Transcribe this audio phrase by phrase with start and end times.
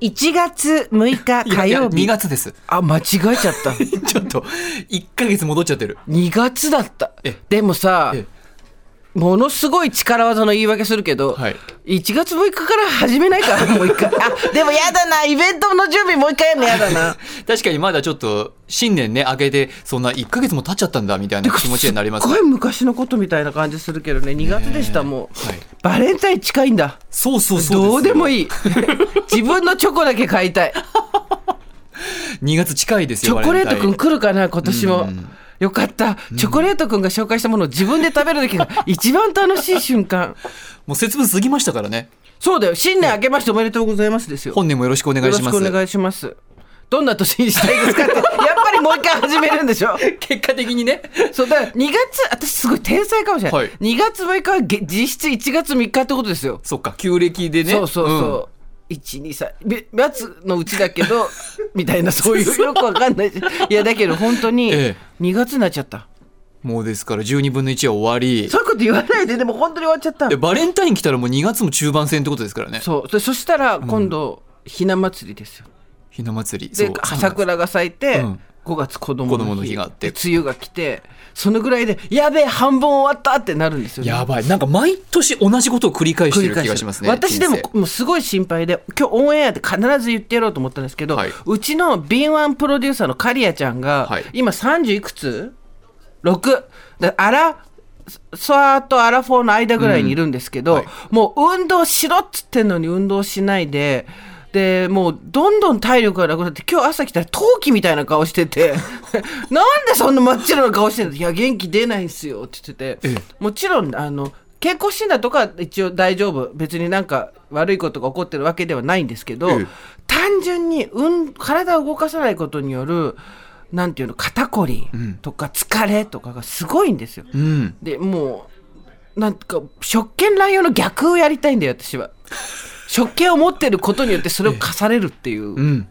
[0.00, 2.06] 1月6日火曜2日。
[2.06, 2.54] 月です。
[2.66, 3.02] あ、間違え
[3.36, 3.72] ちゃった。
[4.06, 4.40] ちょっと、
[4.90, 5.98] 1ヶ月戻っちゃってる。
[6.08, 7.36] 2月だったえ。
[7.48, 8.26] でもさえ、
[9.14, 11.56] ものすごい力技の言い訳するけど、はい
[11.86, 14.08] 1月6日から始めないから、 もう一回。
[14.08, 17.16] あ、でもやだな、イベントの準備もう一回やるのやだな。
[17.46, 25.46] 確かにまだちょっと、新年ね、明けて、そんな1ヶ月も経っちゃったんだ、みたいな気持ちになりますすっごい昔のことみたいな感じするけどね、2月でした、もう。
[25.46, 26.98] はいバレンタイン近いんだ。
[27.12, 28.40] そうそうそうどうでもい。
[28.40, 28.48] いい。
[29.30, 30.72] 自分のチョコだけ買いたい。
[32.42, 35.28] 2月近いですよ、チョコレートくん来るかな、今年もうん。
[35.58, 36.16] よかった。
[36.36, 40.36] チョコレートくんが紹介したものを自分で食べる時が 一番楽しい瞬間。
[40.86, 42.08] もう節分過ぎましたからね。
[42.38, 42.74] そうだよ。
[42.74, 44.54] 新年明けましておめでとうございますですよ。
[44.54, 45.54] 本年もよろしくお願いします。
[45.54, 46.36] よろしくお願いします。
[46.88, 48.24] どんな年にしたいですかって、 やっ
[48.62, 49.96] ぱりもう一回始めるんでしょ？
[50.20, 51.02] 結果的にね。
[51.32, 51.96] そう、だから2月、
[52.30, 53.60] 私すごい天才かもしれない。
[53.62, 56.60] はい2月6日はげ実質1月3日ってことですよ。
[56.62, 57.72] そっか、旧暦でね。
[57.72, 58.48] そうそうそ
[58.88, 58.92] う。
[58.92, 59.30] 1、2、
[59.66, 61.28] 3、月のうちだけど、
[61.76, 63.40] みたいな、 そういう、よくわかんないし。
[63.68, 66.08] いや、だけど本当にええ、2月になっちゃった。
[66.62, 68.50] もうですから12分の1は終わり。
[68.50, 70.36] そういうこと言わないで、でも本当に終わっちゃったで。
[70.36, 72.80] バレンタイン来たらもう2月も中盤戦ってことですからね。
[72.82, 73.12] そう。
[73.12, 75.66] でそしたら、今度、ひな祭りですよ。
[76.10, 76.74] ひな祭り。
[76.74, 79.76] でそう、桜が咲いて、うん5月子供の日。
[79.76, 80.10] があって。
[80.10, 81.02] で梅雨が来て
[81.34, 84.48] そのぐらいでやべえ半分終わったってなるんですよ、ね、やばい。
[84.48, 87.08] なんか毎年同じことを繰り返してる気がしますね。
[87.08, 91.30] 私でももうすごい心配で今日オンエアで必ず言ってやろうと思ったんですけど、はい。
[91.44, 94.24] うちの敏腕プロデューサーのカリアちゃんが、はい。
[94.32, 95.54] 今30いくつ
[96.24, 96.64] ?6
[97.00, 97.58] でアラ
[98.34, 100.78] ソアとアラフォーの間ぐらいにいるんですけど、うん。
[100.78, 100.86] はい。
[101.10, 104.06] もう運動しろっつってんのに運動しないで
[104.56, 108.72] でもうどんどん体力がなくなって今日朝来たら陶器みたいな顔してて
[109.50, 111.14] なんでそんな真っ白な顔してんの？
[111.14, 119.66] いや元気出ないんすよって言ってて、えもちろんあの健康診断とかは一応大丈夫別になんか悪いことが起こってるわけではないんですけど、ええ
[120.06, 123.16] 単純に、うん、体を動かさないことによる
[123.72, 124.88] なんていうの肩こり
[125.20, 127.26] とか疲れとかがすごいんですよ。
[127.34, 127.76] うん。
[127.82, 128.48] でも
[129.16, 132.10] うなんか食券乱用の逆をやりたいんだよ私は。
[132.86, 135.54] 食券を持ってることによってそれを課されるっていう。
[135.54, 135.88] うん。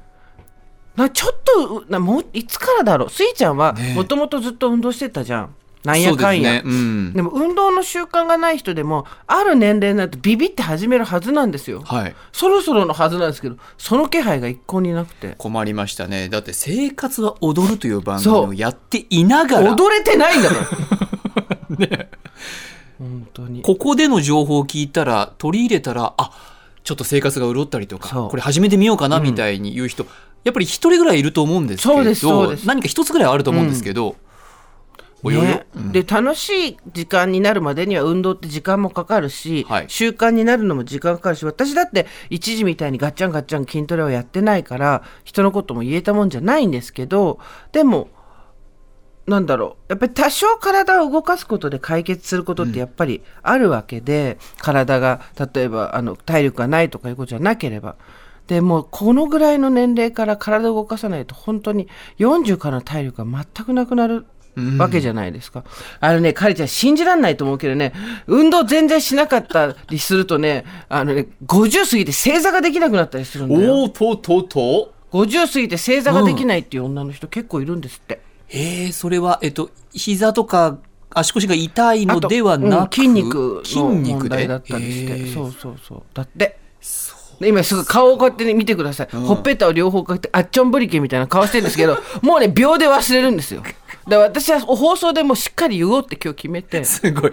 [0.96, 3.10] なちょっとなもういつからだろう？
[3.10, 5.56] スイちゃんはねえもともとずっと運動してたじゃん。
[5.84, 6.54] なんやかんや。
[6.54, 6.72] ですね。
[6.74, 7.14] うん。
[7.14, 11.84] でも運動の習慣がない人でもある年齢になるとビビって始めるはずなんですよ。
[11.86, 12.16] はい。
[12.32, 16.28] そろそろのはずなんですけどその気配が一向になくて困りましたね。
[16.30, 22.08] だって、生活は踊るという番組をやっていながら、踊れてないんだから。
[22.98, 23.62] 本当に。
[23.62, 26.32] ここでの情報を聞いたら、取り入れたら、あ、
[26.86, 30.06] ちょっと生活が潤ったりとか、これ始めてみようかなみたいに言う人、
[30.44, 32.68] やっぱり一人ぐらいいると思うんですけど、そうですそうです。
[32.68, 34.16] 何か一つぐらいあると思うんですけど、
[35.24, 35.66] およよ、ね。
[35.92, 39.86] で楽しい時間になるまでには運動って時間もかかるし、はい。
[39.88, 47.40] 習慣になるのも時間かかるし私だって一時みたいにガッチャンガッチャン筋トレをやってないから人のことも言えたもんじゃないんですけど
[47.72, 48.10] でも
[49.28, 55.22] なんだろうやっぱり多少体を動かすことで解決することってやっぱりあるわけで、体が
[55.54, 57.96] 例えばあの体力がないとかいうことじゃなければ。
[58.48, 61.88] でもうこのぐらいの年齢から体を動かさないと本当に
[62.20, 64.28] 40からの体力が全くなくなる
[64.78, 65.64] わけじゃないですか。
[66.00, 67.94] あのね、カリちゃん信じらんないと思うけどね、
[68.28, 73.84] 運動全然しなかったりするとね、あのね、50過ぎて正座ができなくなったりするんだよ。
[73.84, 78.22] おーととと50過ぎて正座ができないっていう女の人結構いるんですって。
[78.56, 80.80] えー、それは、えっと、膝とか
[81.14, 85.34] 足腰が痛いのではなく、うん筋肉だったりして、へー。
[85.34, 86.04] そうそうそう。
[86.14, 86.58] だって
[87.40, 93.62] で今すぐ顔をこうやって、ね、見てください、ほっぺたを両方かけてあっちょんぶりけみたいな顔してるんですけど もうね秒で忘れるんですよ。
[93.62, 93.76] だか
[94.08, 96.86] ら私は放送でもうしっかり言おうって今日決めて。
[96.86, 97.32] すごい。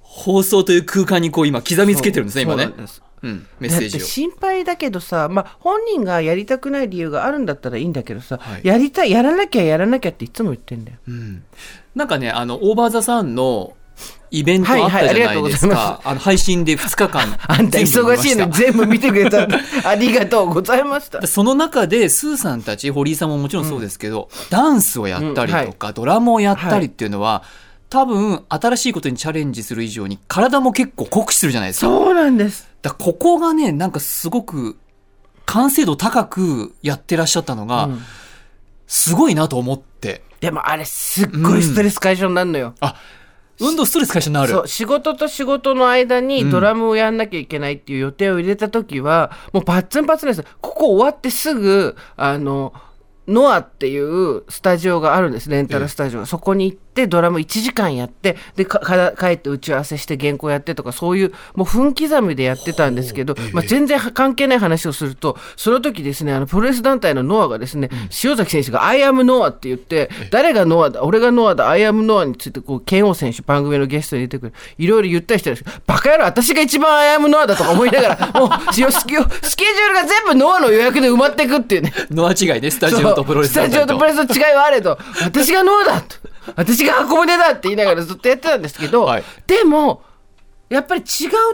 [0.00, 2.70] 放送という空間にこう今刻みつけてるんですね、今ね。
[2.86, 3.46] そうなん。
[3.60, 4.12] メッセージをだって。
[4.12, 11.42] 心配だけどさ、まあ、本人がやりたくない理由があるんだったらいいんだけどさ、はいやりたいやらなきゃやらなきゃっていつも言ってんだようん
[11.94, 13.74] なんかね、あの、オーバーザさんの
[14.30, 16.00] イベントあったはいはいじゃないですありがとうございまか。
[16.04, 17.38] あの、配信で2日間。
[17.48, 19.48] あんた忙しいのに全部見てくれた
[19.84, 27.42] ありがとうございましたその中で、スーさんたち、堀井さんももちろんそうですけど、ダンスをやったりとか、ドラムをやったりっていうのは、
[27.90, 31.86] 多分、新しいことにチャレンジする以上に、体も結構酷使するじゃないですか。
[31.86, 32.68] そうなんです。
[32.82, 34.76] だここがね、なんかすごく、
[35.46, 38.02] 完成度高くやってらっしゃったのが、うん。
[38.86, 40.22] すごいなと思って。
[40.40, 42.94] でもあれすっごいストレス解消になるのよ、あ、
[43.60, 44.48] 運動ストレス解消になる。
[44.48, 50.44] そう仕事と仕事の間にドラムをやんなきゃいけないっていう予定を入れた時は、もうパッツンパツンです。
[50.60, 52.72] ここ終わってすぐあの
[53.26, 55.50] ノアっていうスタジオがあるんです。
[55.50, 67.90] レンタルスタジオが、そこに行ってってドラム1時間やってでかか帰って打ち合わせして原稿やってとかそういうもう分刻みでやってたんですけど、まあ、全然関係ない話をするとその時ですねあのプロレス団体のノアがですね、
[68.24, 81.92] 塩崎選手が「I am ノア」って言って誰がノアだ俺がノアだ「I am ノア」についてこう剣王選手番組のゲストに出てくるいろいろ言ったりしてるんですけどバカ野郎私が一番「I am ノア」だとか思いながら もうスケスケジュールが全部ノアの予約で埋まっていくっていうね。
[82.10, 86.16] ノア違いねスタジオとプロレススタジオとプロレスの違いはあれど私がノアだと
[86.56, 89.24] 私が箱舟だって言いながらずっとやってたんですけど、はい。
[89.46, 90.02] でも
[90.68, 91.04] やっぱり違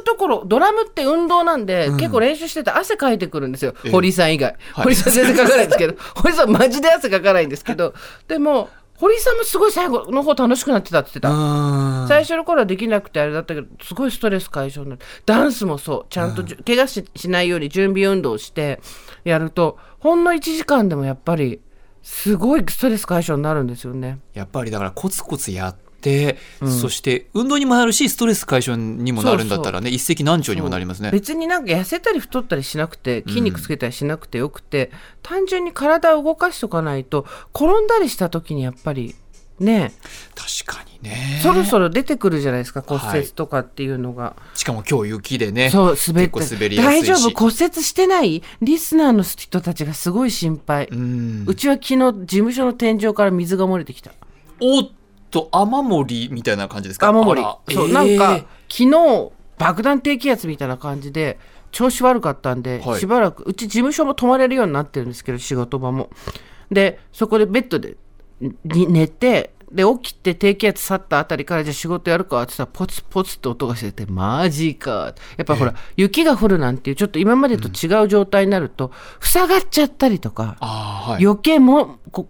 [0.01, 3.91] うところドラムって運動なんで、結構練習してて汗かいてくるんですよ、ええ。
[3.93, 4.85] 堀井さん以外、はい。
[4.85, 5.95] 堀井さん全然かかないんですけど。
[6.17, 7.95] 堀井さんマジで汗かかないんですけど。
[8.27, 11.31] でも堀井さんもすごい最後の方楽しくなってたって言ってた。
[11.31, 16.07] うん最初の頃はできなくてあれだったけどすごいストレス解消になるダンスもそう。
[16.11, 18.81] ちゃんと怪我ししないように準備運動をして
[19.25, 21.61] やるとほんの1時間でもやっぱり
[22.05, 24.19] すごいストレス解消になるんですよね。
[24.35, 31.11] やっぱりだからコツコツやって、そして運動にもなるしストレス解消にもなるんだったらね一石何鳥にもなりますね。
[31.11, 34.91] 別になんか痩せたり太ったりしなくて筋肉つけたりしなくてよくて、
[35.23, 37.25] 単純に体を動かしとかないと
[37.55, 39.15] 転んだりした時にやっぱり
[39.61, 39.93] ね。
[40.35, 41.41] 確かにね。
[41.43, 44.35] そろそろ出てくるじゃないですか骨折とかっていうのが。
[44.55, 45.71] しかも今日雪でね。
[45.71, 46.41] そう滑って。
[46.41, 47.07] 結構滑りやすいし。
[47.07, 48.43] 大丈夫骨折してない？
[48.61, 54.11] リスナーの人たちがすごい心配、ううんちは昨日事務所の天井から水が漏れてきた。
[54.61, 54.91] おっ
[55.31, 57.09] と雨漏りみたいな感じですか？
[57.09, 57.43] 雨漏り。
[57.75, 57.93] そう、えー。
[57.93, 61.39] なんか昨日爆弾低気圧みたいな感じで
[61.71, 63.01] 調子悪かったんで、はい。
[63.01, 66.11] しばらくうち事務所も泊まれるようになってるんですけど仕事場も。
[66.71, 67.97] でそこでベッドで
[68.41, 75.15] に寝てで起きて低気圧去ったあたりからじゃあ仕事やるかって言ったらポツポツって音がしててマジか。
[75.37, 81.25] やっぱほら、雪が降るなんていうちょっと今までと違う状態になると、塞がっちゃったりとか、はい。
[81.25, 82.29] 余計もこ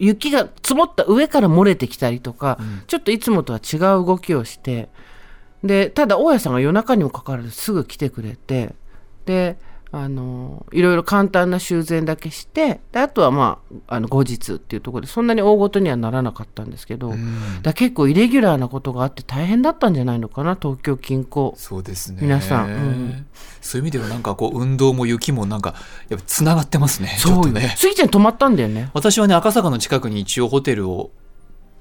[0.00, 2.58] 雪が積もった上から漏れてきたりとか、
[2.88, 4.88] ちょっといつもとは違う動きをして
[5.62, 8.74] でただ大家さんが夜中にもかかわらずすぐ来てくれて
[9.24, 9.56] で
[10.02, 13.58] あのいろいろ簡単な修繕だけしてであとはま
[13.88, 17.20] ああの後日っていうところでそんなに大ごとにはならなかったんですけど、だか
[17.62, 21.54] ら結構イレギュラーなことがあって大変だったんじゃないのかな東京近郊。
[21.56, 22.18] そうですね。
[22.22, 22.70] 皆さん。
[22.70, 23.26] うん。
[23.60, 25.74] そういう意味ではなんかこう運動も雪もなんか
[26.08, 27.74] やっぱつながってますねちょっとね。
[27.76, 28.90] スギちゃん泊まったんだよね。
[28.94, 31.10] 私はね赤坂の近くに一応ホテルを。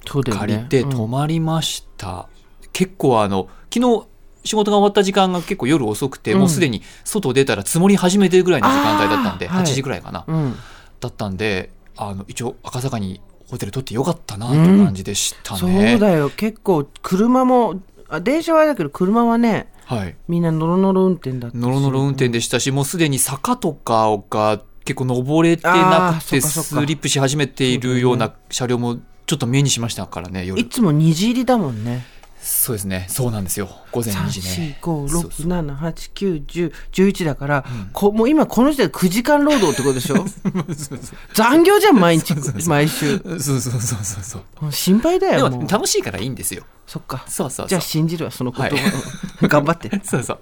[0.08, 2.30] 借りてうん泊まりました、
[2.74, 4.06] 結構あの昨日
[4.46, 6.40] 仕事が終わった時間が結構夜遅くて、うん。
[6.40, 9.66] もうすでに外出たら積もり始めてるぐらいの時間帯だったんで、あーはい。
[9.66, 10.56] 8時ぐらいかな、うん。
[11.02, 13.20] だったんであの一応赤坂に
[13.50, 16.30] ホテル取ってよかったなという感じでしたそうね、だよ。
[16.30, 20.16] 結構車もあ電車はあれだけど車はねはい。
[20.28, 21.62] みんなノロノロ運転だったし。
[21.62, 30.60] ノロノロ運転でしたし、もうすでに坂とかが結構登れてなくてスリップし始めているような車両もちょっと目にしましたからね夜。
[30.60, 32.06] いつも虹入りだもんね
[32.48, 33.08] そうですね。
[33.10, 33.68] そうなんですよ。
[33.92, 34.78] 午前2時ね。
[34.82, 35.30] そうそう。
[35.32, 40.24] 34567891011だから、こもう今この時点で9時間労働ってことでしょ？
[41.34, 42.36] 残業じゃん毎日
[42.68, 43.18] 毎週。
[43.18, 44.72] そうそうそうそうそう。
[44.72, 46.64] 心配だでよ楽しいからいいんですよ。
[46.86, 47.26] そっか。
[47.28, 48.84] そうそうじゃあ信じるわその言葉、はい。
[49.42, 49.90] うん頑張って。
[50.06, 50.40] そうそう